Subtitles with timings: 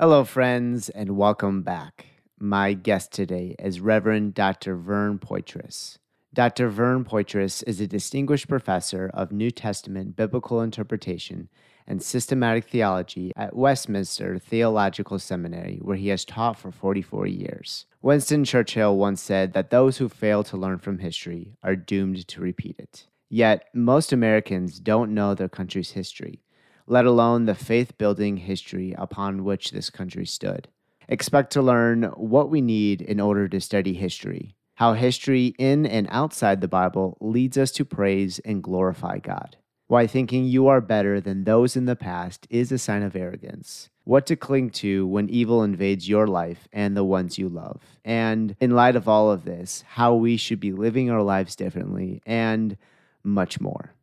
[0.00, 2.06] Hello, friends, and welcome back.
[2.38, 4.76] My guest today is Reverend Dr.
[4.76, 5.98] Vern Poythress.
[6.32, 6.68] Dr.
[6.68, 11.48] Vern Poythress is a distinguished professor of New Testament biblical interpretation
[11.84, 17.86] and systematic theology at Westminster Theological Seminary, where he has taught for 44 years.
[18.00, 22.40] Winston Churchill once said that those who fail to learn from history are doomed to
[22.40, 23.08] repeat it.
[23.28, 26.44] Yet, most Americans don't know their country's history,
[26.88, 30.68] let alone the faith building history upon which this country stood.
[31.08, 36.08] Expect to learn what we need in order to study history, how history in and
[36.10, 39.56] outside the Bible leads us to praise and glorify God
[39.88, 43.88] why thinking you are better than those in the past is a sign of arrogance,
[44.04, 48.54] what to cling to when evil invades your life and the ones you love, and
[48.60, 52.76] in light of all of this, how we should be living our lives differently, and
[53.24, 53.94] much more.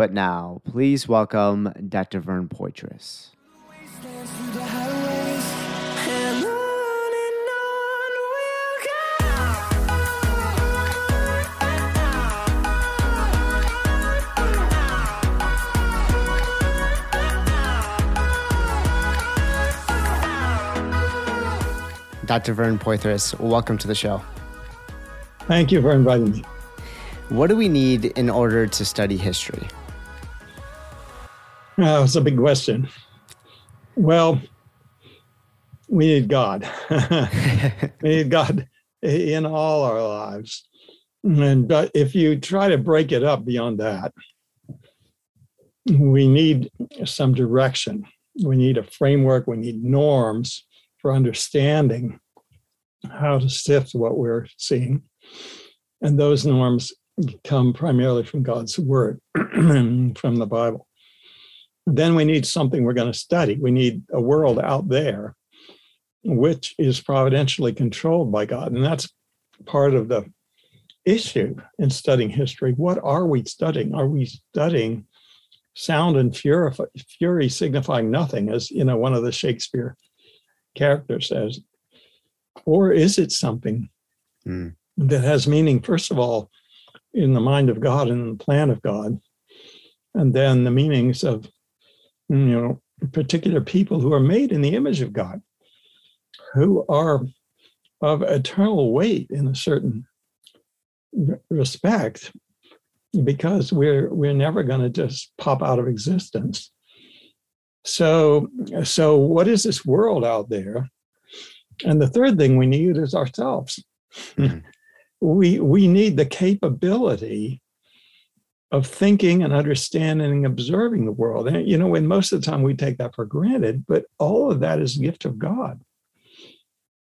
[0.00, 2.20] But now, please welcome Dr.
[2.20, 3.26] Vern Poythress.
[22.24, 22.54] Dr.
[22.54, 24.22] Vern Poythress, welcome to the show.
[25.40, 26.44] Thank you for inviting me.
[27.28, 29.68] What do we need in order to study history?
[31.80, 32.86] Uh, oh, it's a big question.
[33.96, 34.38] Well,
[35.88, 36.68] we need God.
[38.02, 38.68] we need God
[39.00, 40.68] in all our lives.
[41.24, 44.12] And but if you try to break it up beyond that,
[45.90, 46.70] we need
[47.06, 48.04] some direction.
[48.44, 49.46] We need a framework.
[49.46, 50.66] We need norms
[50.98, 52.20] for understanding
[53.10, 55.04] how to sift what we're seeing.
[56.02, 56.92] And those norms
[57.42, 60.86] come primarily from God's word, from the Bible.
[61.86, 63.56] Then we need something we're going to study.
[63.56, 65.34] We need a world out there
[66.22, 68.72] which is providentially controlled by God.
[68.72, 69.08] And that's
[69.64, 70.30] part of the
[71.04, 72.72] issue in studying history.
[72.72, 73.94] What are we studying?
[73.94, 75.06] Are we studying
[75.74, 76.74] sound and fury,
[77.18, 79.96] fury signifying nothing, as you know, one of the Shakespeare
[80.74, 81.60] characters says?
[82.64, 83.88] Or is it something
[84.46, 84.74] mm.
[84.98, 86.50] that has meaning, first of all,
[87.14, 89.18] in the mind of God and the plan of God,
[90.14, 91.48] and then the meanings of,
[92.30, 92.80] you know,
[93.12, 95.42] particular people who are made in the image of God,
[96.54, 97.22] who are
[98.00, 100.06] of eternal weight in a certain
[101.50, 102.32] respect,
[103.24, 106.70] because we're we're never going to just pop out of existence.
[107.84, 108.48] So,
[108.84, 110.88] so what is this world out there?
[111.84, 113.82] And the third thing we need is ourselves.
[114.36, 114.58] Mm-hmm.
[115.20, 117.59] we we need the capability
[118.72, 121.48] of thinking and understanding and observing the world.
[121.48, 124.50] And you know, and most of the time we take that for granted, but all
[124.50, 125.80] of that is a gift of God.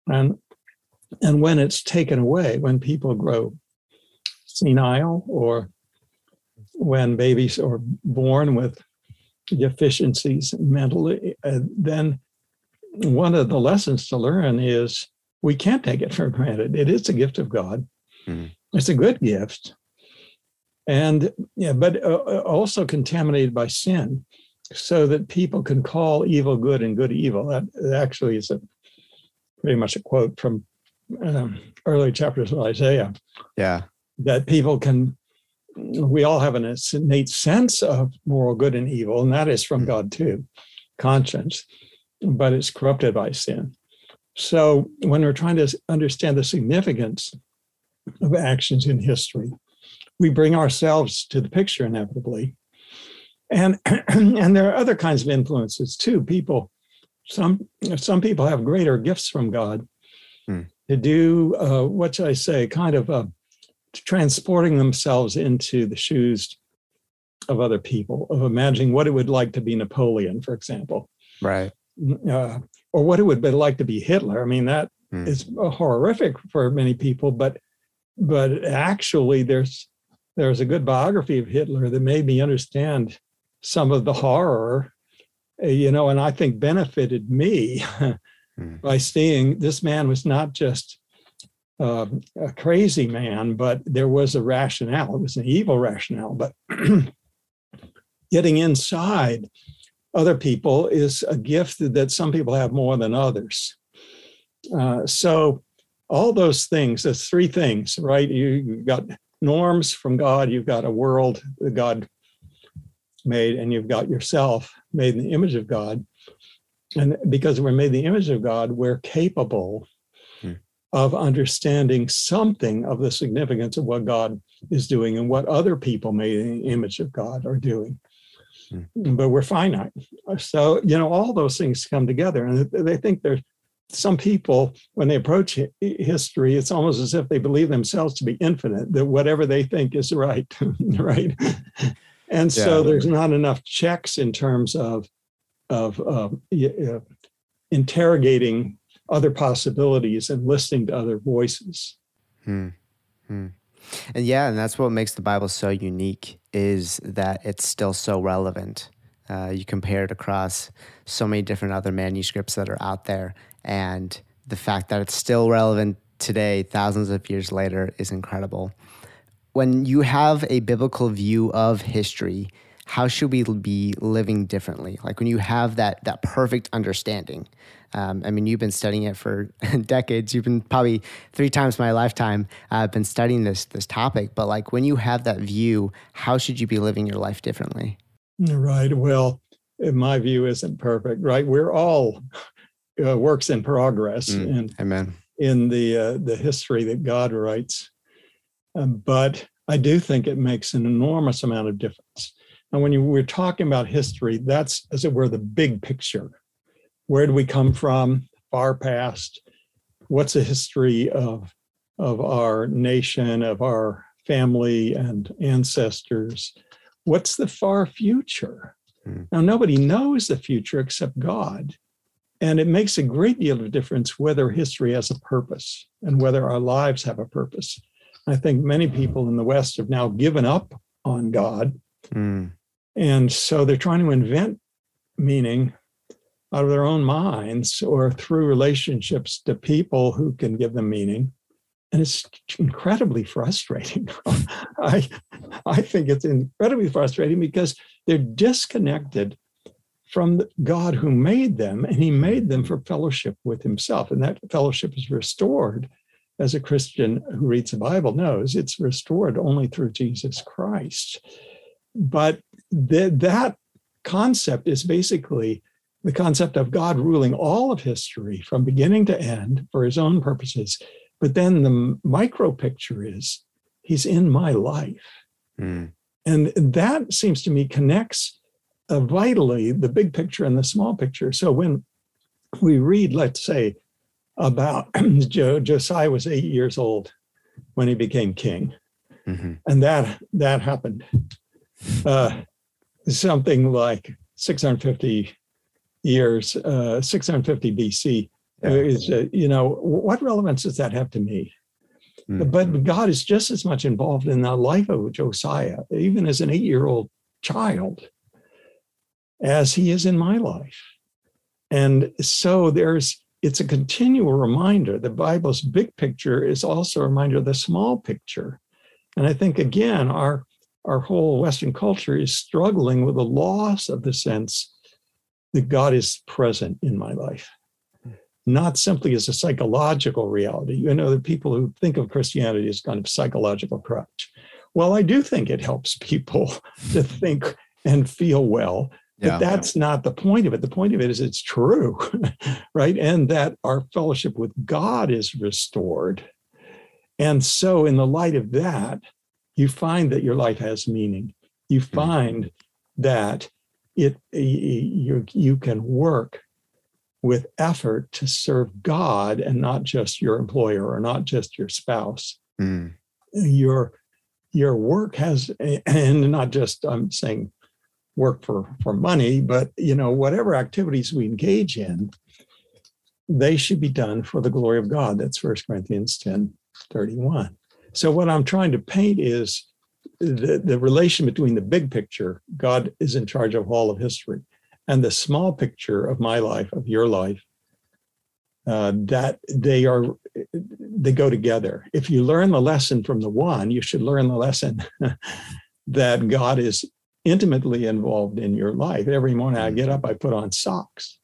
[0.07, 0.39] And
[1.23, 3.55] and when it's taken away, when people grow
[4.45, 5.71] senile or
[6.75, 8.79] when babies are born with
[9.47, 12.21] deficiencies mentally, uh, then
[12.93, 15.09] one of the lessons to learn is
[15.43, 16.77] we can't take it for granted.
[16.77, 17.87] It is a gift of God.
[18.27, 18.51] Mm.
[18.75, 19.75] It's a good gift,
[20.89, 24.25] and yeah, but uh, uh, also contaminated by sin,
[24.73, 27.47] so that people can call evil good and good evil.
[27.47, 28.61] That actually is a
[29.61, 30.65] pretty much a quote from
[31.23, 33.13] um, early chapters of Isaiah.
[33.59, 33.83] Yeah,
[34.19, 35.17] that people can
[35.77, 39.81] we all have an innate sense of moral good and evil, and that is from
[39.81, 39.89] mm-hmm.
[39.89, 40.47] God too,
[40.97, 41.65] conscience,
[42.23, 43.77] but it's corrupted by sin.
[44.37, 47.35] So when we're trying to understand the significance
[48.23, 49.53] of actions in history,
[50.19, 52.57] we bring ourselves to the picture inevitably.
[53.51, 56.23] And, and there are other kinds of influences too.
[56.23, 56.71] People,
[57.27, 59.87] some some people have greater gifts from God
[60.47, 60.63] hmm.
[60.89, 63.31] to do uh, what should I say, kind of a
[63.93, 66.59] transporting themselves into the shoes
[67.49, 71.09] of other people, of imagining what it would like to be Napoleon, for example.
[71.41, 71.73] Right.
[72.29, 72.59] Uh,
[72.93, 74.43] or what it would be like to be Hitler.
[74.43, 75.27] I mean, that mm.
[75.27, 77.59] is horrific for many people, but
[78.17, 79.89] but actually there's
[80.39, 83.19] there's a good biography of Hitler that made me understand
[83.61, 84.95] some of the horror,
[85.61, 88.81] uh, you know, and I think benefited me mm.
[88.81, 91.01] by seeing this man was not just
[91.81, 92.07] uh,
[92.41, 95.17] a crazy man, but there was a rationale.
[95.17, 96.53] It was an evil rationale, but
[98.31, 99.51] getting inside
[100.15, 103.77] other people is a gift that some people have more than others.
[104.73, 105.65] Uh, so,
[106.09, 108.31] all those things, there's three things, right?
[108.31, 109.05] You, got
[109.41, 112.09] norms from God, you've got a world that God
[113.25, 116.05] made, and you've got yourself made in the image of God.
[116.97, 119.87] And because we're made in the image of God, we're capable
[120.41, 120.53] hmm.
[120.93, 124.41] of understanding something of the significance of what God
[124.71, 127.99] is doing and what other people made in the image of God are doing.
[128.71, 129.17] Hmm.
[129.17, 129.93] But we're finite.
[130.39, 132.47] So, you know, all those things come together.
[132.47, 133.43] And they think there's
[133.91, 138.35] some people, when they approach history, it's almost as if they believe themselves to be
[138.35, 140.47] infinite, that whatever they think is right,
[140.99, 141.35] right?
[142.31, 142.65] And yeah.
[142.65, 145.09] so there's not enough checks in terms of
[145.71, 147.01] of uh, uh,
[147.71, 148.79] interrogating
[149.11, 151.97] other possibilities and listening to other voices.
[152.45, 152.69] Hmm.
[153.27, 153.49] Hmm.
[154.15, 158.21] And yeah, and that's what makes the Bible so unique is that it's still so
[158.21, 158.91] relevant.
[159.29, 160.71] Uh, you compare it across
[161.05, 163.35] so many different other manuscripts that are out there,
[163.65, 168.73] and the fact that it's still relevant today, thousands of years later, is incredible.
[169.53, 172.49] When you have a biblical view of history,
[172.89, 174.99] how should we be living differently?
[175.05, 177.47] Like when you have that that perfect understanding.
[177.95, 179.45] Um, I mean, you've been studying it for
[179.83, 180.35] decades.
[180.35, 181.03] You've been probably
[181.33, 182.47] three times my lifetime.
[182.71, 184.35] I've uh, been studying this this topic.
[184.35, 187.99] But like when you have that view, how should you be living your life differently?
[188.39, 188.95] Right.
[188.95, 189.43] Well,
[189.79, 191.23] my view isn't perfect.
[191.23, 191.47] Right.
[191.47, 192.23] We're all
[193.05, 194.31] uh, works in progress.
[194.31, 195.15] Mm, and amen.
[195.39, 197.91] In the uh, the history that God writes,
[198.75, 202.33] um, but I do think it makes an enormous amount of difference
[202.73, 206.31] and when you, we're talking about history, that's, as it were, the big picture.
[207.07, 208.29] Where do we come from?
[208.51, 209.41] Far past.
[210.09, 211.55] What's the history of,
[211.99, 216.53] of our nation, of our family and ancestors?
[217.05, 218.77] What's the far future?
[219.05, 219.23] Hmm.
[219.33, 221.77] Now, nobody knows the future except God.
[222.41, 226.49] And it makes a great deal of difference whether history has a purpose and whether
[226.49, 227.81] our lives have a purpose.
[228.27, 231.81] I think many people in the West have now given up on God.
[232.15, 232.53] Mm.
[232.95, 234.61] And so they're trying to invent
[235.17, 235.73] meaning
[236.53, 241.33] out of their own minds or through relationships to people who can give them meaning.
[241.91, 242.25] And it's
[242.59, 244.09] incredibly frustrating.
[244.79, 245.09] I,
[245.67, 247.75] I think it's incredibly frustrating because
[248.07, 249.37] they're disconnected
[250.11, 254.11] from God who made them, and He made them for fellowship with Himself.
[254.11, 255.89] And that fellowship is restored,
[256.39, 261.21] as a Christian who reads the Bible knows, it's restored only through Jesus Christ.
[261.95, 263.57] But that that
[264.05, 265.63] concept is basically
[266.05, 270.21] the concept of God ruling all of history from beginning to end for his own
[270.21, 270.81] purposes.
[271.21, 273.45] But then the micro picture is
[273.83, 275.25] he's in my life.
[275.61, 275.93] Mm.
[276.25, 278.39] And that seems to me connects
[278.89, 281.33] uh, vitally the big picture and the small picture.
[281.33, 281.85] So when
[282.61, 283.77] we read, let's say,
[284.37, 284.89] about
[285.29, 287.13] Josiah was eight years old
[287.75, 288.75] when he became king,
[289.27, 289.55] mm-hmm.
[289.67, 291.05] and that that happened.
[292.05, 292.43] Uh,
[293.09, 295.37] something like 650
[296.03, 298.31] years, uh, 650 BC.
[298.63, 298.71] Yeah.
[298.71, 301.53] Is uh, you know what relevance does that have to me?
[302.29, 302.51] Mm-hmm.
[302.51, 306.51] But God is just as much involved in the life of Josiah, even as an
[306.51, 307.09] eight-year-old
[307.41, 308.09] child,
[309.43, 310.81] as he is in my life.
[311.71, 314.99] And so there's it's a continual reminder.
[314.99, 318.59] The Bible's big picture is also a reminder of the small picture.
[319.17, 320.45] And I think again, our
[320.85, 324.75] our whole Western culture is struggling with the loss of the sense
[325.53, 327.49] that God is present in my life,
[328.47, 330.75] not simply as a psychological reality.
[330.75, 334.31] You know, the people who think of Christianity as kind of psychological crutch.
[334.75, 336.53] Well, I do think it helps people
[336.93, 338.91] to think and feel well.
[339.21, 339.81] But that's yeah.
[339.81, 340.63] not the point of it.
[340.63, 341.99] The point of it is it's true,
[342.75, 342.97] right?
[342.97, 346.29] And that our fellowship with God is restored.
[347.19, 349.01] And so, in the light of that,
[349.57, 351.35] you find that your life has meaning.
[351.69, 351.97] You mm-hmm.
[351.97, 352.51] find
[352.97, 353.51] that
[353.97, 356.41] it you, you can work
[357.23, 362.39] with effort to serve God and not just your employer or not just your spouse.
[362.61, 362.95] Mm.
[363.33, 363.93] Your
[364.53, 365.51] your work has
[365.87, 367.51] and not just I'm saying
[368.19, 372.11] work for for money, but you know whatever activities we engage in,
[373.29, 375.19] they should be done for the glory of God.
[375.19, 376.53] That's First Corinthians 10,
[376.93, 377.57] 31.
[377.95, 379.67] So what I'm trying to paint is
[380.21, 384.41] the, the relation between the big picture, God is in charge of all of history,
[384.89, 387.43] and the small picture of my life, of your life,
[388.67, 390.05] uh, that they are
[390.53, 391.87] they go together.
[391.93, 394.83] If you learn the lesson from the one, you should learn the lesson
[395.87, 396.85] that God is
[397.25, 399.09] intimately involved in your life.
[399.09, 401.19] Every morning I get up, I put on socks.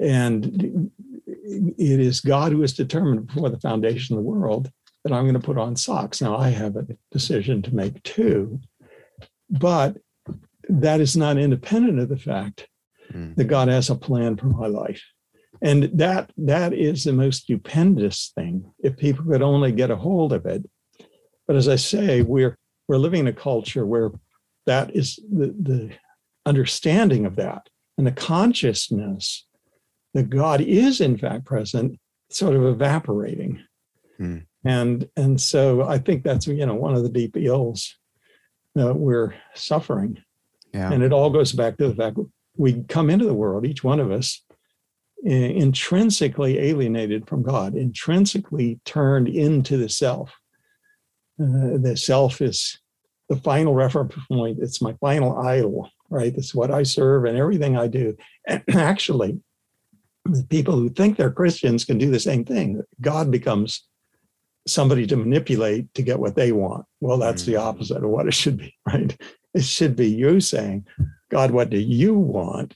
[0.00, 0.90] And
[1.26, 4.70] it is God who is determined before the foundation of the world
[5.04, 6.20] that I'm going to put on socks.
[6.20, 8.60] Now, I have a decision to make too,
[9.50, 9.96] but
[10.68, 12.68] that is not independent of the fact
[13.12, 13.34] mm.
[13.36, 15.02] that God has a plan for my life.
[15.60, 20.32] And that that is the most stupendous thing if people could only get a hold
[20.32, 20.64] of it.
[21.46, 22.56] But as I say, we're
[22.86, 24.12] we're living in a culture where
[24.68, 25.90] that is the, the
[26.46, 29.46] understanding of that and the consciousness
[30.14, 31.98] that God is in fact present,
[32.30, 33.64] sort of evaporating.
[34.18, 34.38] Hmm.
[34.64, 37.96] And and so I think that's you know one of the deep ills
[38.74, 40.22] that we're suffering.
[40.74, 40.92] Yeah.
[40.92, 42.18] And it all goes back to the fact
[42.56, 44.44] we come into the world, each one of us,
[45.24, 50.30] intrinsically alienated from God, intrinsically turned into the self.
[51.40, 52.78] Uh, the self is
[53.28, 54.58] the final reference point.
[54.60, 56.34] It's my final idol, right?
[56.34, 58.16] It's what I serve and everything I do.
[58.46, 59.40] And actually,
[60.24, 62.82] the people who think they're Christians can do the same thing.
[63.00, 63.86] God becomes
[64.66, 66.84] somebody to manipulate to get what they want.
[67.00, 67.60] Well, that's the mm.
[67.60, 69.16] opposite of what it should be, right?
[69.54, 70.86] It should be you saying,
[71.30, 72.74] God, what do you want?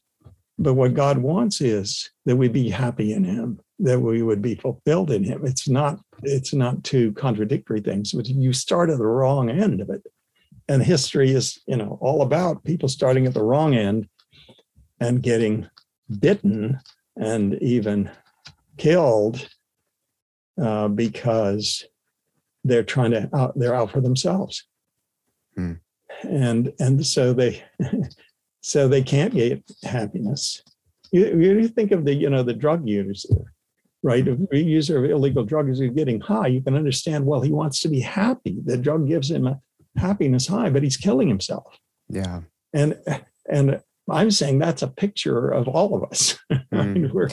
[0.58, 4.54] But what God wants is that we be happy in Him, that we would be
[4.54, 5.44] fulfilled in Him.
[5.44, 9.90] It's not, it's not two contradictory things, but you start at the wrong end of
[9.90, 10.02] it.
[10.68, 14.08] And history is, you know, all about people starting at the wrong end
[15.00, 15.68] and getting
[16.20, 16.78] bitten
[17.16, 18.10] and even
[18.76, 19.48] killed
[20.60, 21.84] uh, because
[22.64, 24.66] they're trying to out, they're out for themselves.
[25.56, 25.74] Hmm.
[26.22, 27.64] And and so they
[28.60, 30.62] so they can't get happiness.
[31.10, 33.54] You, you think of the you know the drug user,
[34.02, 34.26] right?
[34.26, 37.26] A user of illegal drugs is getting high, you can understand.
[37.26, 38.58] Well, he wants to be happy.
[38.64, 39.60] The drug gives him a
[39.96, 41.78] happiness high, but he's killing himself.
[42.08, 42.40] Yeah.
[42.72, 42.98] And
[43.48, 43.80] and
[44.10, 46.38] I'm saying that's a picture of all of us.
[46.72, 47.12] Mm.
[47.12, 47.28] we're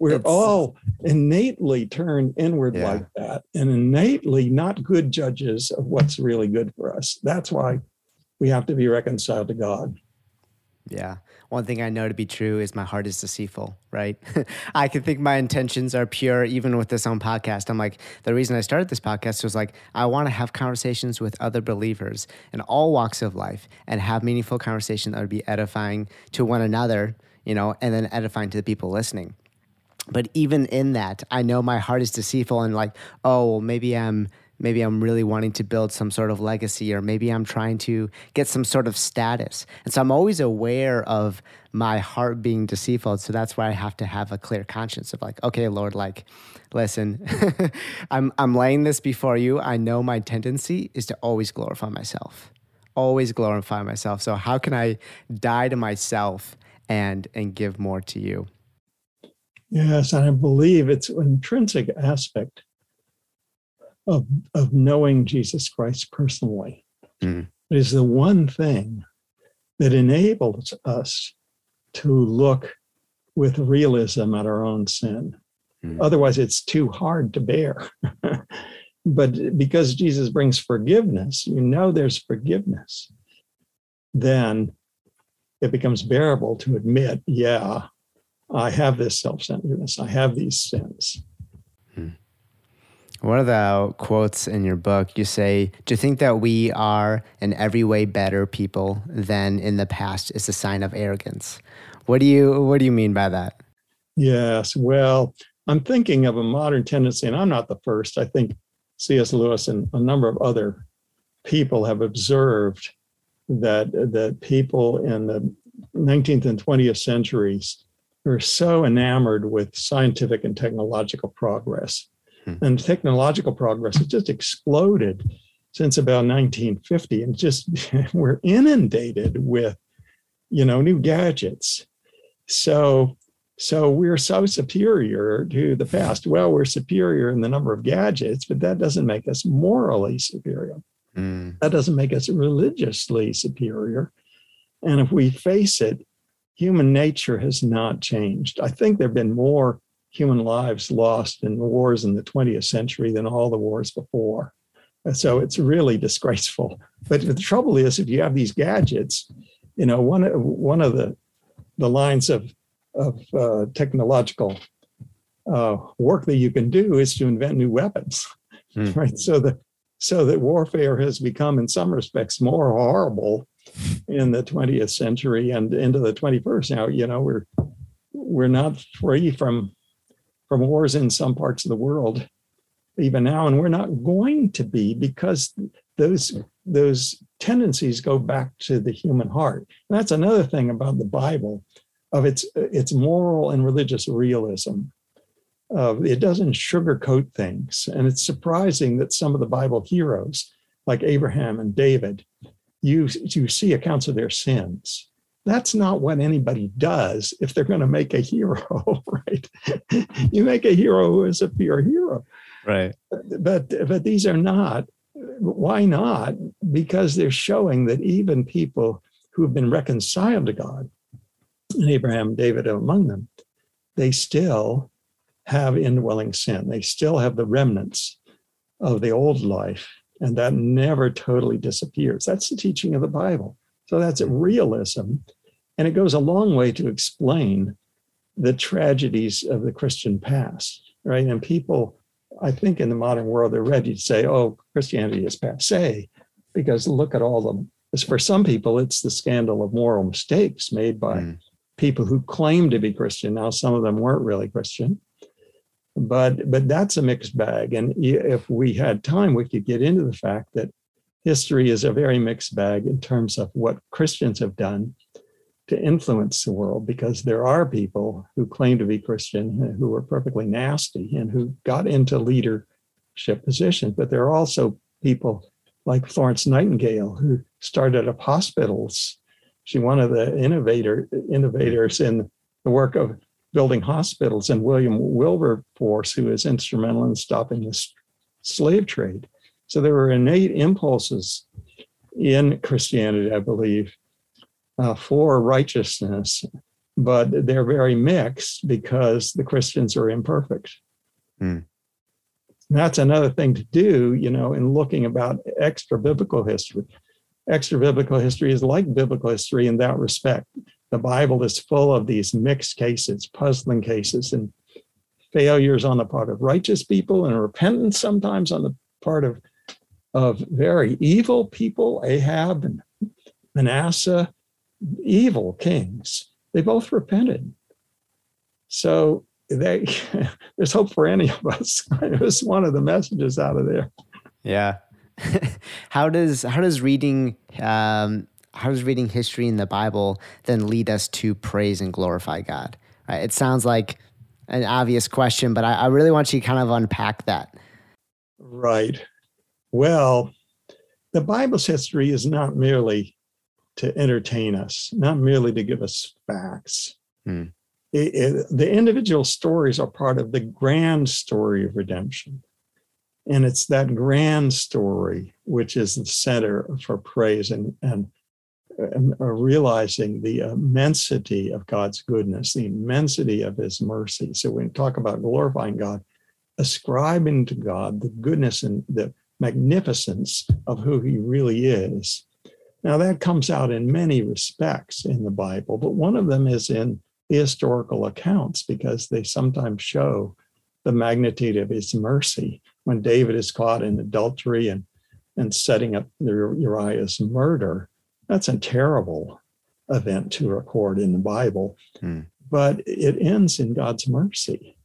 [0.00, 2.92] we're it's, all innately turned inward yeah.
[2.92, 7.20] like that and innately not good judges of what's really good for us.
[7.22, 7.78] That's why
[8.40, 9.96] we have to be reconciled to God.
[10.88, 11.18] Yeah.
[11.52, 14.16] One thing I know to be true is my heart is deceitful, right?
[14.74, 17.68] I can think my intentions are pure even with this own podcast.
[17.68, 21.20] I'm like, the reason I started this podcast was like, I want to have conversations
[21.20, 25.46] with other believers in all walks of life and have meaningful conversations that would be
[25.46, 29.34] edifying to one another, you know, and then edifying to the people listening.
[30.08, 33.94] But even in that, I know my heart is deceitful and like, oh, well, maybe
[33.94, 34.28] I'm
[34.62, 38.08] maybe I'm really wanting to build some sort of legacy, or maybe I'm trying to
[38.32, 39.66] get some sort of status.
[39.84, 41.42] And so I'm always aware of
[41.72, 43.18] my heart being deceitful.
[43.18, 46.24] So that's why I have to have a clear conscience of like, okay, Lord, like,
[46.72, 47.26] listen,
[48.10, 49.58] I'm I'm laying this before you.
[49.60, 52.52] I know my tendency is to always glorify myself.
[52.94, 54.22] Always glorify myself.
[54.22, 54.98] So how can I
[55.32, 56.56] die to myself
[56.88, 58.46] and and give more to you?
[59.70, 62.62] Yes, and I believe it's an intrinsic aspect
[64.06, 66.84] of, of knowing Jesus Christ personally.
[67.22, 67.48] Mm.
[67.70, 69.04] Is the one thing
[69.78, 71.34] that enables us
[71.94, 72.74] to look
[73.34, 75.36] with realism at our own sin.
[75.84, 75.98] Mm.
[76.00, 77.88] Otherwise, it's too hard to bear.
[79.06, 83.10] but because Jesus brings forgiveness, you know there's forgiveness,
[84.14, 84.72] then
[85.60, 87.82] it becomes bearable to admit, yeah,
[88.54, 91.24] I have this self centeredness, I have these sins.
[93.22, 97.54] One of the quotes in your book, you say, "To think that we are in
[97.54, 101.60] every way better people than in the past is a sign of arrogance."
[102.06, 103.60] What do you What do you mean by that?
[104.16, 105.34] Yes, well,
[105.68, 108.18] I'm thinking of a modern tendency, and I'm not the first.
[108.18, 108.56] I think
[108.98, 109.32] C.S.
[109.32, 110.84] Lewis and a number of other
[111.44, 112.90] people have observed
[113.48, 115.54] that that people in the
[115.94, 117.84] 19th and 20th centuries
[118.24, 122.08] were so enamored with scientific and technological progress
[122.44, 122.54] Hmm.
[122.62, 125.30] And technological progress has just exploded
[125.72, 127.68] since about 1950 and just
[128.12, 129.76] we're inundated with
[130.50, 131.86] you know new gadgets.
[132.48, 133.16] So
[133.58, 136.26] so we're so superior to the past.
[136.26, 140.82] Well we're superior in the number of gadgets but that doesn't make us morally superior.
[141.14, 141.58] Mm.
[141.58, 144.10] that doesn't make us religiously superior.
[144.82, 146.06] And if we face it
[146.54, 148.60] human nature has not changed.
[148.60, 149.80] I think there have been more
[150.12, 154.52] human lives lost in the wars in the 20th century than all the wars before.
[155.04, 156.80] And so it's really disgraceful.
[157.08, 159.30] But the trouble is, if you have these gadgets,
[159.76, 161.16] you know, one one of the
[161.78, 162.52] the lines of
[162.94, 164.60] of uh, technological
[165.52, 168.26] uh, work that you can do is to invent new weapons,
[168.76, 168.94] mm.
[168.96, 169.18] right?
[169.18, 169.58] So that
[169.98, 173.46] so that warfare has become, in some respects, more horrible
[174.08, 176.74] in the 20th century and into the 21st.
[176.74, 177.46] Now, you know, we're
[178.12, 179.72] we're not free from
[180.52, 182.26] from wars in some parts of the world
[182.98, 185.54] even now and we're not going to be because
[185.96, 191.04] those those tendencies go back to the human heart and that's another thing about the
[191.04, 191.64] bible
[192.12, 194.82] of its its moral and religious realism.
[195.74, 200.52] Uh, it doesn't sugarcoat things, and it's surprising that some of the Bible heroes,
[200.86, 202.24] like Abraham and David,
[202.82, 205.08] you you see accounts of their sins.
[205.44, 209.48] That's not what anybody does if they're going to make a hero, right?
[210.32, 212.24] you make a hero who is a pure hero,
[212.64, 212.94] right?
[213.10, 214.88] But but these are not.
[215.14, 216.34] Why not?
[216.72, 219.02] Because they're showing that even people
[219.32, 220.90] who have been reconciled to God,
[221.74, 223.28] and Abraham, David among them,
[223.96, 224.90] they still
[225.46, 226.68] have indwelling sin.
[226.68, 228.18] They still have the remnants
[228.80, 229.88] of the old life,
[230.20, 232.24] and that never totally disappears.
[232.24, 233.56] That's the teaching of the Bible.
[233.86, 235.16] So that's a realism,
[235.78, 237.76] and it goes a long way to explain
[238.36, 241.26] the tragedies of the Christian past, right?
[241.26, 241.98] And people,
[242.40, 246.08] I think, in the modern world, they're ready to say, "Oh, Christianity is passe,"
[246.54, 247.66] because look at all the.
[248.06, 251.38] For some people, it's the scandal of moral mistakes made by mm.
[251.76, 253.34] people who claim to be Christian.
[253.34, 254.98] Now, some of them weren't really Christian
[255.96, 260.04] but but that's a mixed bag and if we had time we could get into
[260.04, 260.70] the fact that
[261.24, 264.94] history is a very mixed bag in terms of what christians have done
[265.72, 270.02] to influence the world because there are people who claim to be christian who are
[270.02, 273.94] perfectly nasty and who got into leadership positions.
[273.96, 275.50] But there are also people
[275.86, 279.18] like florence nightingale who started up hospitals.
[279.64, 282.30] She one of the innovator innovators in
[282.64, 283.18] the work of
[283.54, 287.86] building hospitals, and William Wilberforce, who is instrumental in stopping the
[288.42, 289.28] slave trade.
[289.66, 291.46] So there were innate impulses
[292.18, 293.94] in Christianity, I believe,
[294.78, 296.44] uh, for righteousness,
[296.96, 300.74] but they're very mixed because the Christians are imperfect.
[301.40, 301.64] Mm.
[302.70, 306.84] That's another thing to do, you know, in looking about extra biblical history.
[307.50, 310.46] Extra biblical history is like biblical history in that respect
[310.92, 314.52] the Bible is full of these mixed cases, puzzling cases, and
[315.32, 319.40] failures on the part of righteous people and repentance sometimes on the part of,
[320.12, 322.82] of very evil people, Ahab and
[323.54, 324.32] Manasseh,
[325.02, 326.30] evil kings.
[326.54, 327.52] They both repented.
[328.68, 329.86] So they,
[330.56, 331.86] there's hope for any of us.
[332.02, 333.90] it was one of the messages out of there.
[334.42, 334.78] Yeah.
[335.90, 340.90] how does how does reading um, how does reading history in the Bible then lead
[340.90, 342.76] us to praise and glorify God?
[343.08, 343.22] Right?
[343.22, 343.98] It sounds like
[344.48, 347.54] an obvious question, but I, I really want you to kind of unpack that.
[348.38, 349.00] Right.
[349.70, 350.32] Well,
[351.12, 353.16] the Bible's history is not merely
[353.76, 356.96] to entertain us, not merely to give us facts.
[357.24, 357.44] Hmm.
[357.92, 362.42] It, it, the individual stories are part of the grand story of redemption.
[363.28, 368.10] And it's that grand story which is the center for praise and, and
[369.18, 374.32] realizing the immensity of God's goodness, the immensity of his mercy.
[374.34, 376.02] So when we talk about glorifying God,
[376.58, 382.26] ascribing to God the goodness and the magnificence of who he really is.
[382.82, 386.68] Now, that comes out in many respects in the Bible, but one of them is
[386.68, 390.36] in the historical accounts because they sometimes show
[390.84, 392.60] the magnitude of his mercy.
[392.84, 394.84] When David is caught in adultery and,
[395.36, 397.88] and setting up Uriah's murder,
[398.28, 399.40] that's a terrible
[399.88, 402.20] event to record in the Bible, hmm.
[402.50, 404.76] but it ends in God's mercy.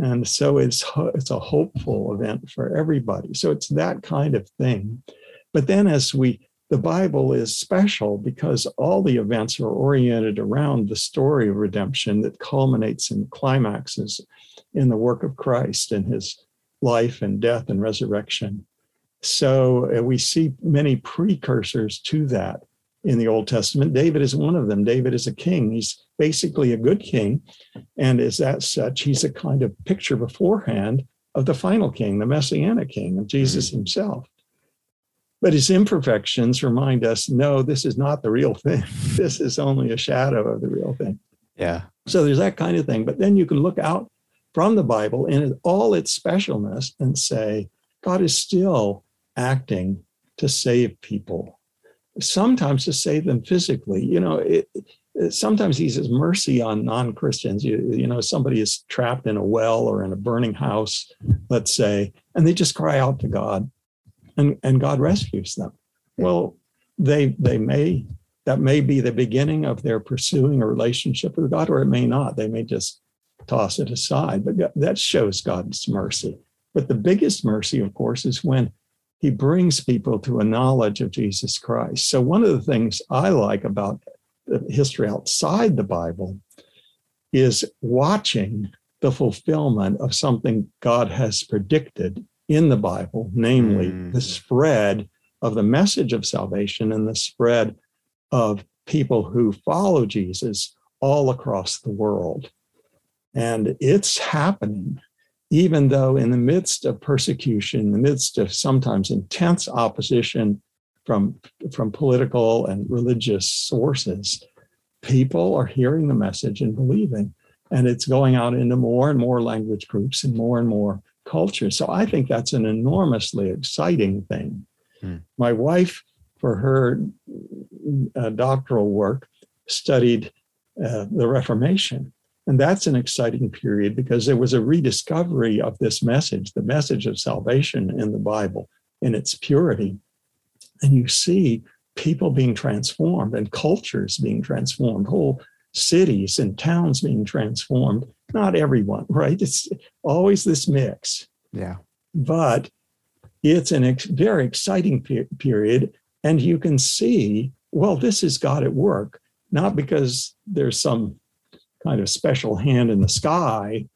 [0.00, 3.34] And so it's it's a hopeful event for everybody.
[3.34, 5.02] So it's that kind of thing.
[5.52, 10.88] But then as we the Bible is special because all the events are oriented around
[10.88, 14.20] the story of redemption that culminates and climaxes
[14.74, 16.44] in the work of Christ and his
[16.82, 18.66] life and death and resurrection.
[19.22, 22.60] So uh, we see many precursors to that
[23.02, 23.94] in the Old Testament.
[23.94, 24.84] David is one of them.
[24.84, 25.72] David is a king.
[25.72, 27.40] He's basically a good king.
[27.96, 31.04] And as that such, he's a kind of picture beforehand
[31.34, 33.78] of the final king, the messianic king, of Jesus mm-hmm.
[33.78, 34.28] himself.
[35.40, 38.82] But his imperfections remind us no, this is not the real thing.
[39.16, 41.18] This is only a shadow of the real thing.
[41.56, 41.82] Yeah.
[42.06, 43.04] So there's that kind of thing.
[43.04, 44.10] But then you can look out
[44.54, 47.68] from the Bible in all its specialness and say,
[48.02, 49.04] God is still
[49.36, 50.04] acting
[50.36, 51.58] to save people
[52.20, 54.04] sometimes to save them physically.
[54.04, 54.68] You know, it,
[55.14, 57.64] it, sometimes he says mercy on non-Christians.
[57.64, 61.10] You, you know, somebody is trapped in a well or in a burning house,
[61.48, 63.70] let's say, and they just cry out to God,
[64.38, 65.72] and and God rescues them.
[66.16, 66.56] Well,
[66.96, 68.06] they they may
[68.46, 72.06] that may be the beginning of their pursuing a relationship with God, or it may
[72.06, 72.36] not.
[72.36, 73.02] They may just
[73.46, 74.44] toss it aside.
[74.44, 76.38] But that shows God's mercy.
[76.72, 78.72] But the biggest mercy, of course, is when
[79.20, 82.08] he brings people to a knowledge of Jesus Christ.
[82.08, 84.02] So, one of the things I like about
[84.46, 86.38] the history outside the Bible
[87.32, 88.70] is watching
[89.00, 94.12] the fulfillment of something God has predicted in the Bible, namely mm.
[94.12, 95.08] the spread
[95.42, 97.76] of the message of salvation and the spread
[98.32, 102.50] of people who follow Jesus all across the world.
[103.34, 105.00] And it's happening,
[105.50, 110.62] even though in the midst of persecution, in the midst of sometimes intense opposition
[111.06, 111.36] from,
[111.72, 114.42] from political and religious sources,
[115.02, 117.34] people are hearing the message and believing.
[117.70, 121.76] And it's going out into more and more language groups and more and more cultures.
[121.76, 124.66] So I think that's an enormously exciting thing.
[125.00, 125.16] Hmm.
[125.36, 126.02] My wife,
[126.38, 127.00] for her
[128.16, 129.28] uh, doctoral work,
[129.68, 130.32] studied
[130.84, 132.12] uh, the Reformation.
[132.46, 137.06] And that's an exciting period because there was a rediscovery of this message, the message
[137.06, 138.70] of salvation in the Bible,
[139.02, 139.98] in its purity.
[140.82, 141.62] And you see
[141.94, 145.42] people being transformed and cultures being transformed, whole
[145.78, 148.06] cities and towns being transformed.
[148.34, 149.40] Not everyone, right?
[149.40, 149.68] It's
[150.02, 151.26] always this mix.
[151.52, 151.76] Yeah.
[152.14, 152.70] But
[153.42, 155.94] it's an ex- very exciting pe- period.
[156.24, 161.18] And you can see, well, this is God at work, not because there's some
[161.82, 163.86] kind of special hand in the sky,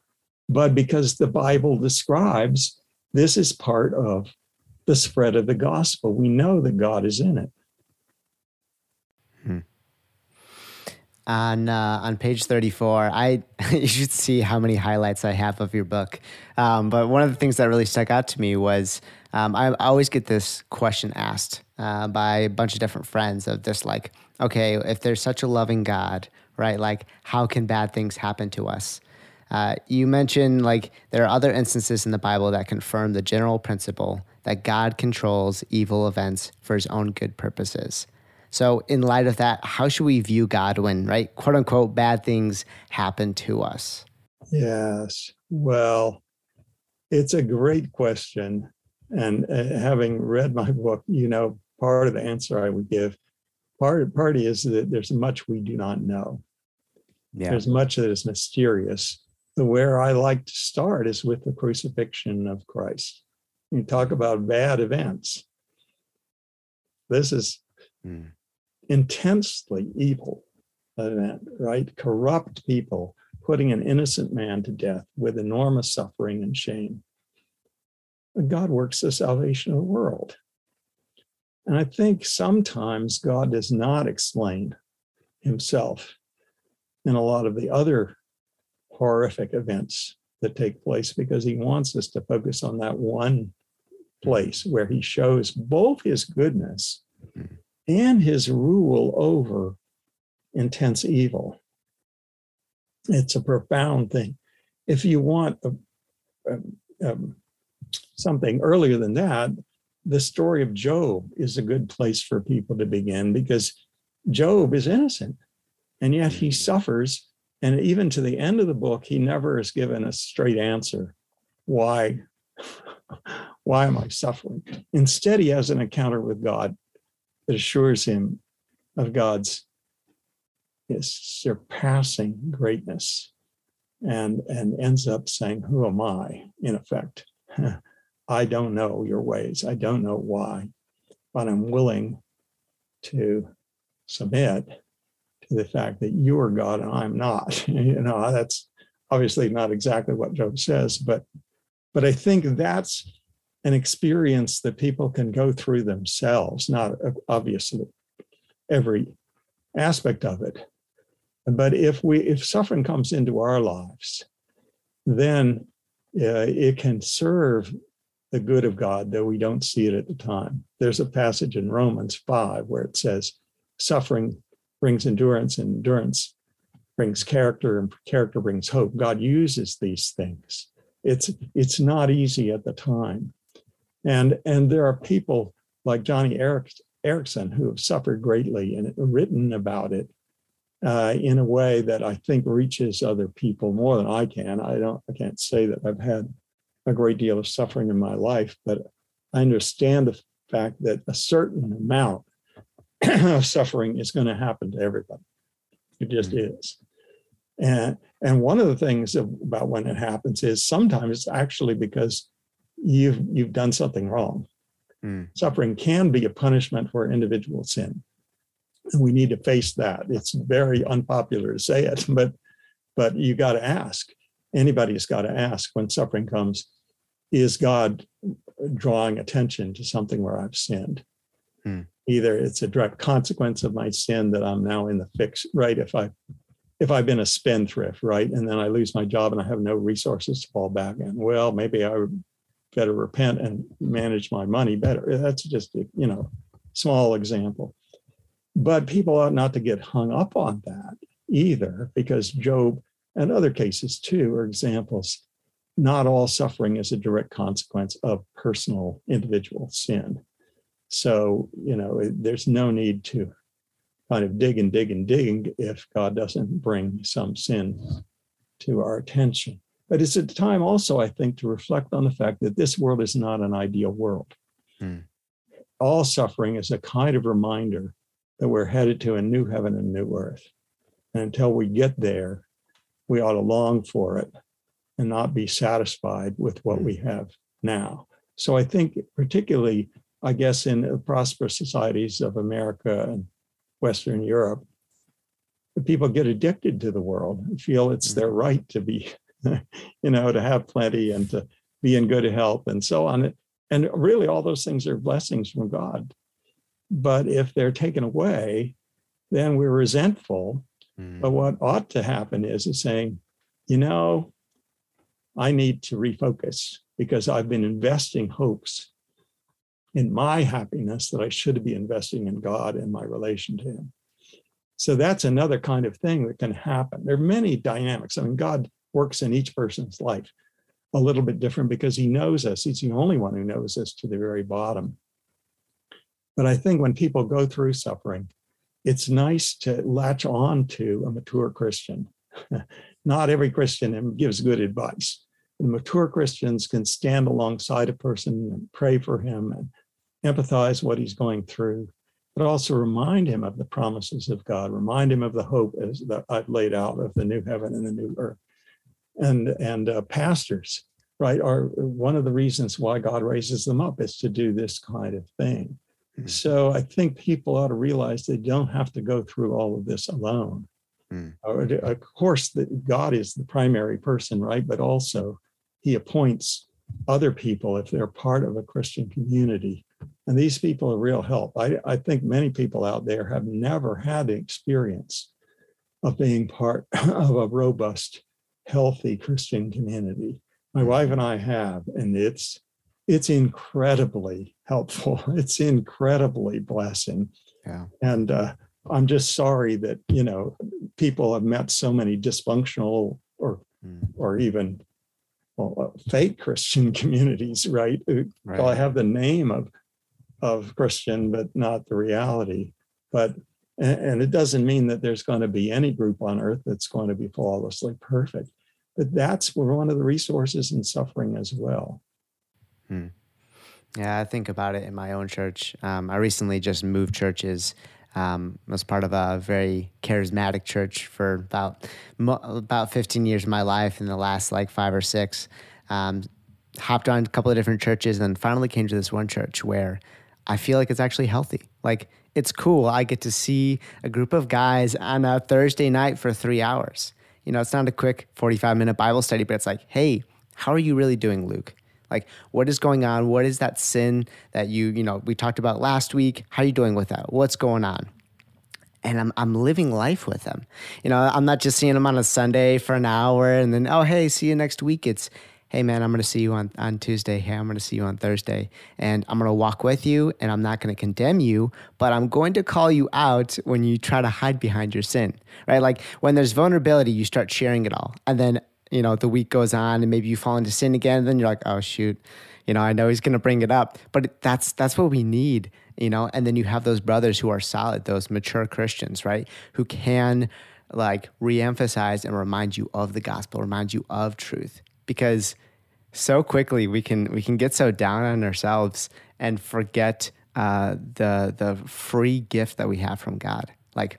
[0.49, 2.81] but because the Bible describes
[3.13, 4.33] this is part of
[4.87, 6.13] the spread of the gospel.
[6.13, 7.51] We know that God is in it.
[11.25, 15.61] On uh, on page thirty four, I you should see how many highlights I have
[15.61, 16.19] of your book.
[16.57, 19.01] Um, but one of the things that really stuck out to me was
[19.33, 23.49] um, I, I, always get this question asked uh, by a bunch of different friends
[23.49, 26.79] of this like, okay, if there's such a loving God, right?
[26.79, 29.01] Like, how can bad things happen to us?
[29.51, 33.59] Uh, you mentioned like there are other instances in the Bible that confirm the general
[33.59, 38.07] principle that God controls evil events for his own good purposes.
[38.53, 42.23] So, in light of that, how should we view God when, right, quote unquote, bad
[42.23, 44.05] things happen to us?
[44.53, 45.33] Yes.
[45.49, 46.23] Well,
[47.11, 48.71] it's a great question.
[49.09, 53.17] And uh, having read my book, you know, part of the answer I would give,
[53.81, 56.43] part, part is that there's much we do not know.
[57.33, 57.51] Yeah.
[57.51, 59.25] There's much that is mysterious.
[59.57, 63.23] Where I like to start is with the crucifixion of Christ.
[63.71, 65.43] You talk about bad events.
[67.09, 67.59] This is
[68.07, 68.31] mm.
[68.93, 70.45] Intensely evil
[70.99, 71.97] event, right?
[71.97, 77.03] Corrupt people putting an innocent man to death with enormous suffering and shame.
[78.49, 80.37] God works the salvation of the world.
[81.67, 84.77] And I think sometimes God does not explain
[85.41, 86.15] himself
[87.07, 88.19] in a lot of the other
[88.91, 93.55] horrific events that take place because he wants us to focus on that one
[94.23, 97.03] place where he shows both his goodness
[97.37, 97.55] mm-hmm.
[97.89, 99.77] And his rule over
[100.55, 101.61] intense evil.
[103.09, 104.37] It's a profound thing.
[104.87, 105.73] If you want a,
[106.47, 106.59] a,
[107.09, 107.17] a,
[108.17, 109.51] something earlier than that,
[110.05, 113.73] the story of Job is a good place for people to begin because
[114.31, 115.37] Job is innocent
[116.01, 116.53] and yet he mm-hmm.
[116.53, 117.29] suffers.
[117.61, 121.15] And even to the end of the book, he never is given a straight answer.
[121.67, 122.21] Why?
[123.65, 124.63] Why am I suffering?
[124.93, 126.77] Instead, he has an encounter with God
[127.53, 128.41] that assures him
[128.97, 129.67] of God's
[130.89, 133.33] his surpassing greatness
[134.01, 136.45] and, and ends up saying, Who am I?
[136.63, 137.27] in effect.
[138.29, 139.65] I don't know your ways.
[139.65, 140.69] I don't know why,
[141.35, 142.23] but I'm willing
[143.05, 143.49] to
[144.07, 147.69] submit to the fact that you are God and I'm not.
[147.69, 148.69] you know, that's
[149.11, 151.25] obviously not exactly what Job says, but
[151.95, 153.21] but I think that's
[153.65, 156.93] an experience that people can go through themselves, not
[157.29, 157.87] obviously
[158.71, 159.15] every
[159.77, 160.67] aspect of it.
[161.47, 164.25] But if we if suffering comes into our lives,
[165.07, 165.67] then
[166.21, 167.73] uh, it can serve
[168.31, 170.65] the good of God, though we don't see it at the time.
[170.81, 173.33] There's a passage in Romans 5 where it says,
[173.79, 174.43] suffering
[174.81, 176.35] brings endurance, and endurance
[176.97, 178.97] brings character, and character brings hope.
[178.97, 180.69] God uses these things.
[181.05, 183.33] It's it's not easy at the time.
[184.05, 186.73] And, and there are people like Joni Eric,
[187.05, 190.09] Eareckson who have suffered greatly and written about it
[190.85, 194.61] uh, in a way that I think reaches other people more than I can.
[194.61, 196.33] I don't, I can't say that I've had
[196.87, 198.83] a great deal of suffering in my life, but
[199.33, 202.25] I understand the fact that a certain amount
[203.05, 205.23] of suffering is going to happen to everybody.
[206.01, 206.57] It just mm-hmm.
[206.57, 206.79] is.
[207.61, 212.29] And and one of the things about when it happens is sometimes it's actually because
[212.85, 214.47] you've you've done something wrong.
[215.05, 215.29] Mm.
[215.35, 218.03] Suffering can be a punishment for individual sin.
[218.93, 220.07] And we need to face that.
[220.09, 222.33] It's very unpopular to say it, but
[222.97, 224.11] but you got to ask.
[224.55, 226.69] Anybody's got to ask when suffering comes,
[227.31, 228.07] is God
[228.75, 231.03] drawing attention to something where I've sinned?
[231.65, 231.83] Hmm.
[232.07, 235.79] Either it's a direct consequence of my sin that I'm now in the fix, right?
[235.79, 236.11] If I
[236.81, 239.61] if I've been a spendthrift, right, and then I lose my job and I have
[239.61, 241.95] no resources to fall back in, well, maybe I
[242.75, 245.19] better repent and manage my money better.
[245.19, 246.31] That's just a, you know
[246.75, 247.75] small example.
[248.55, 250.97] But people ought not to get hung up on that
[251.29, 252.83] either, because Job
[253.17, 255.27] and other cases too are examples.
[255.77, 260.21] Not all suffering is a direct consequence of personal individual sin.
[260.89, 263.33] So, you know, there's no need to
[264.11, 268.05] kind of dig and dig and dig if God doesn't bring some sin
[268.61, 269.61] to our attention.
[269.93, 273.03] But it's a time also, I think, to reflect on the fact that this world
[273.03, 274.35] is not an ideal world.
[274.81, 275.01] Hmm.
[275.79, 277.93] All suffering is a kind of reminder
[278.39, 280.49] that we're headed to a new heaven and new earth.
[281.13, 282.47] And until we get there,
[283.07, 284.33] we ought to long for it
[284.97, 286.85] and not be satisfied with what hmm.
[286.85, 287.29] we have
[287.63, 288.07] now.
[288.37, 289.91] So I think, particularly,
[290.23, 293.27] I guess, in the prosperous societies of America and
[293.81, 294.65] Western Europe,
[295.77, 298.37] the people get addicted to the world and feel it's their mm-hmm.
[298.37, 299.13] right to be,
[300.03, 301.47] you know, to have plenty and to
[301.83, 303.35] be in good health and so on.
[303.71, 306.15] And really, all those things are blessings from God.
[306.91, 308.75] But if they're taken away,
[309.31, 310.65] then we're resentful.
[311.01, 311.21] Mm.
[311.21, 313.19] But what ought to happen is, is saying,
[313.67, 314.33] you know,
[315.37, 318.93] I need to refocus because I've been investing hopes
[319.95, 323.93] in my happiness that I should be investing in God and my relation to Him.
[324.77, 327.05] So that's another kind of thing that can happen.
[327.05, 328.19] There are many dynamics.
[328.19, 330.31] I mean, God works in each person's life
[330.95, 332.65] a little bit different because He knows us.
[332.65, 334.99] He's the only one who knows us to the very bottom.
[336.37, 338.29] But I think when people go through suffering,
[338.85, 342.09] it's nice to latch on to a mature Christian.
[343.05, 345.25] Not every Christian gives good advice.
[345.61, 349.69] And mature Christians can stand alongside a person and pray for him and
[350.25, 351.89] empathize what he's going through,
[352.35, 356.01] but also remind him of the promises of God, remind him of the hope as
[356.09, 358.39] that I've laid out of the new heaven and the new earth.
[359.17, 360.85] And and uh, pastors,
[361.19, 364.79] right, are one of the reasons why God raises them up is to do this
[364.79, 365.79] kind of thing.
[366.19, 366.29] Mm-hmm.
[366.29, 369.85] So I think people ought to realize they don't have to go through all of
[369.85, 370.69] this alone.
[371.13, 371.35] Mm.
[371.45, 374.67] Of course, that God is the primary person, right?
[374.67, 375.39] But also,
[375.81, 376.69] He appoints
[377.09, 379.85] other people if they're part of a Christian community
[380.27, 381.53] and these people are real help.
[381.57, 385.31] I, I think many people out there have never had the experience
[386.03, 388.23] of being part of a robust,
[388.67, 390.41] healthy Christian community.
[390.75, 392.61] My wife and I have, and it's
[393.09, 395.23] it's incredibly helpful.
[395.37, 397.31] It's incredibly blessing.
[397.67, 397.87] Yeah.
[398.01, 398.55] And uh,
[398.91, 400.57] I'm just sorry that you know
[400.97, 404.01] people have met so many dysfunctional or mm.
[404.17, 404.81] or even
[405.57, 408.01] well, uh, fake Christian communities, right?
[408.07, 408.27] right?
[408.45, 409.69] Well, I have the name of
[410.41, 412.73] of Christian, but not the reality.
[413.13, 413.35] But
[413.83, 417.09] and it doesn't mean that there's going to be any group on earth that's going
[417.09, 418.51] to be flawlessly perfect.
[418.97, 422.01] But that's one of the resources in suffering as well.
[422.89, 423.09] Hmm.
[423.97, 425.75] Yeah, I think about it in my own church.
[425.83, 427.75] Um, I recently just moved churches.
[428.15, 433.63] Um, was part of a very charismatic church for about about 15 years of my
[433.63, 434.01] life.
[434.01, 435.49] In the last like five or six,
[435.89, 436.23] um,
[436.79, 439.65] hopped on a couple of different churches, and then finally came to this one church
[439.65, 439.99] where
[440.47, 441.63] I feel like it's actually healthy.
[441.83, 442.87] Like it's cool.
[442.87, 447.13] I get to see a group of guys on a Thursday night for three hours.
[447.45, 450.23] You know, it's not a quick 45 minute Bible study, but it's like, hey,
[450.55, 451.75] how are you really doing, Luke?
[452.11, 453.29] Like, what is going on?
[453.29, 456.45] What is that sin that you, you know, we talked about last week?
[456.51, 457.33] How are you doing with that?
[457.33, 458.09] What's going on?
[459.03, 460.67] And I'm, I'm living life with them.
[461.03, 463.89] You know, I'm not just seeing them on a Sunday for an hour and then,
[463.89, 465.07] oh, hey, see you next week.
[465.07, 465.29] It's,
[465.73, 467.39] hey man, I'm going to see you on, on Tuesday.
[467.39, 468.69] Hey, I'm going to see you on Thursday.
[468.99, 472.13] And I'm going to walk with you and I'm not going to condemn you, but
[472.13, 475.35] I'm going to call you out when you try to hide behind your sin,
[475.67, 475.81] right?
[475.81, 478.15] Like when there's vulnerability, you start sharing it all.
[478.27, 481.21] And then, you know, the week goes on and maybe you fall into sin again.
[481.21, 482.23] And then you're like, oh, shoot,
[482.67, 485.23] you know, I know he's going to bring it up, but that's, that's what we
[485.23, 486.29] need, you know?
[486.35, 489.49] And then you have those brothers who are solid, those mature Christians, right?
[489.73, 490.51] Who can
[490.93, 495.55] like reemphasize and remind you of the gospel, remind you of truth because
[496.13, 501.55] so quickly we can we can get so down on ourselves and forget uh, the
[501.57, 503.73] the free gift that we have from God.
[503.95, 504.19] Like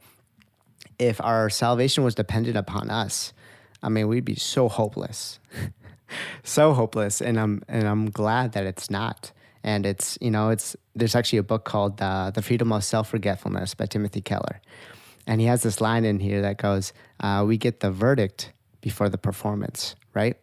[1.00, 3.34] if our salvation was dependent upon us,
[3.82, 5.40] I mean, we'd be so hopeless,
[6.44, 7.22] so hopeless.
[7.22, 9.32] And I'm and I'm glad that it's not.
[9.64, 13.10] And it's you know it's there's actually a book called uh, The Freedom of Self
[13.10, 14.62] Forgetfulness by Timothy Keller,
[15.26, 16.92] and he has this line in here that goes,
[17.22, 20.36] uh, "We get the verdict before the performance, right?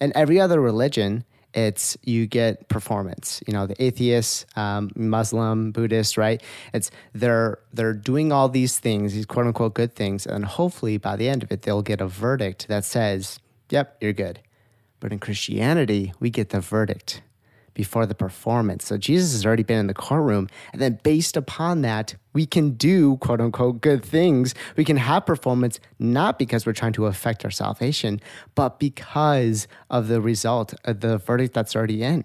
[0.00, 3.42] And every other religion, it's you get performance.
[3.46, 6.42] You know, the atheist, um, Muslim, Buddhist, right?
[6.72, 11.16] It's they're they're doing all these things, these quote unquote good things, and hopefully by
[11.16, 14.40] the end of it, they'll get a verdict that says, "Yep, you're good."
[15.00, 17.22] But in Christianity, we get the verdict
[17.78, 18.84] before the performance.
[18.84, 20.48] So Jesus has already been in the courtroom.
[20.72, 24.52] And then based upon that, we can do quote unquote good things.
[24.76, 28.20] We can have performance not because we're trying to affect our salvation,
[28.56, 32.24] but because of the result of the verdict that's already in.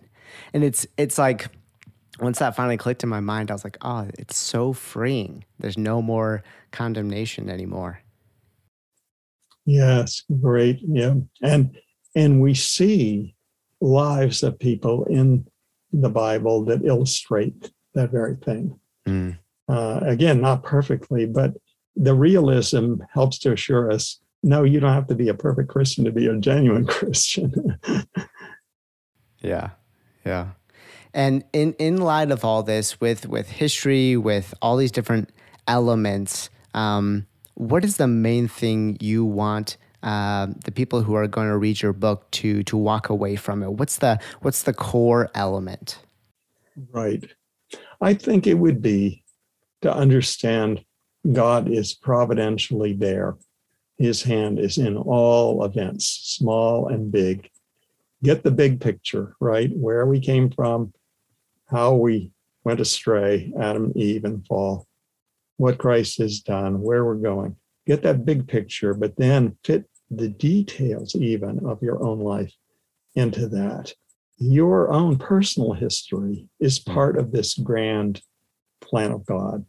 [0.55, 1.47] And it's it's like
[2.19, 5.45] once that finally clicked in my mind, I was like, oh, it's so freeing.
[5.59, 8.01] There's no more condemnation anymore.
[9.67, 10.79] Yes, great.
[10.81, 11.13] Yeah.
[11.43, 11.77] And
[12.15, 13.35] and we see
[13.83, 15.45] lives of people in
[15.91, 18.79] the Bible that illustrate that very thing.
[19.05, 19.37] Mm.
[19.67, 21.53] Uh, again, not perfectly, but
[21.95, 26.03] the realism helps to assure us no, you don't have to be a perfect Christian
[26.03, 27.79] to be a genuine Christian.
[29.39, 29.69] yeah.
[30.25, 30.49] Yeah.
[31.13, 35.31] And in, in light of all this, with, with history, with all these different
[35.65, 41.47] elements, um, what is the main thing you want uh, the people who are going
[41.47, 43.71] to read your book to to walk away from it?
[43.71, 45.99] What's the what's the core element?
[46.91, 47.23] Right.
[48.01, 49.23] I think it would be
[49.81, 50.83] to understand
[51.31, 53.37] God is providentially there.
[53.97, 57.49] His hand is in all events, small and big.
[58.21, 59.71] Get the big picture, right?
[59.73, 60.93] Where we came from,
[61.67, 62.31] how we
[62.63, 64.87] went astray, Adam, Eve, and fall,
[65.57, 67.55] what Christ has done, where we're going.
[67.85, 69.85] Get that big picture, but then fit
[70.17, 72.53] the details even of your own life
[73.15, 73.93] into that.
[74.37, 76.93] Your own personal history is hmm.
[76.93, 78.21] part of this grand
[78.81, 79.65] plan of God.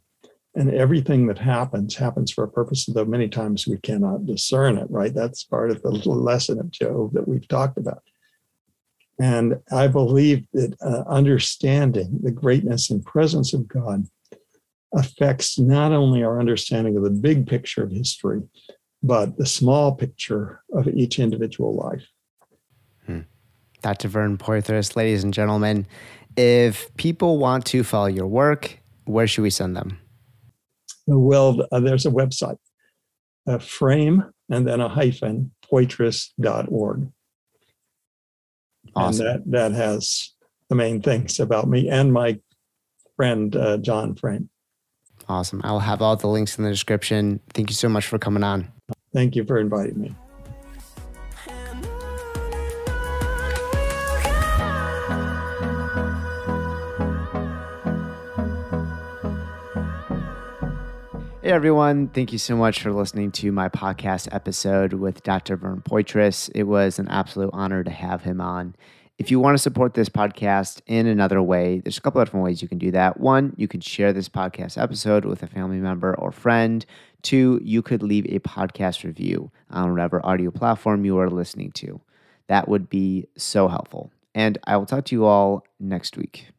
[0.57, 4.87] And everything that happens happens for a purpose, though many times we cannot discern it,
[4.89, 5.13] right?
[5.13, 8.03] That's part of the lesson of Job that we've talked about.
[9.19, 14.07] And I believe that uh, understanding the greatness and presence of God
[14.93, 18.43] affects not only our understanding of the big picture of history,
[19.05, 22.09] but the small picture of each individual life.
[23.05, 23.21] Hmm.
[23.83, 24.09] Dr.
[24.09, 25.87] Vern Poythress, ladies and gentlemen,
[26.39, 29.99] if people want to follow your work, where should we send them?
[31.07, 32.57] Well, uh, there's a website,
[33.47, 37.11] a frame and then a hyphen, poythress.org.
[38.97, 39.27] Awesome.
[39.27, 40.33] And that, that has
[40.71, 42.41] the main things about me and my
[43.17, 44.49] friend, uh, John Frame.
[45.29, 45.61] Awesome.
[45.63, 47.41] I'll have all the links in the description.
[47.53, 48.73] Thank you so much for coming on.
[49.15, 50.15] Thank you for inviting me.
[61.43, 65.57] Hey everyone, thank you so much for listening to my podcast episode with Dr.
[65.57, 66.51] Vern Poythress.
[66.53, 68.75] It was an absolute honor to have him on.
[69.19, 72.45] If you want to support this podcast in another way, there's a couple of different
[72.45, 73.21] ways you can do that.
[73.21, 76.85] One, you can share this podcast episode with a family member or friend.
[77.25, 82.01] Two, you could leave a podcast review on whatever audio platform you are listening to.
[82.49, 84.13] That would be so helpful.
[84.35, 86.54] And I will talk to you all next week.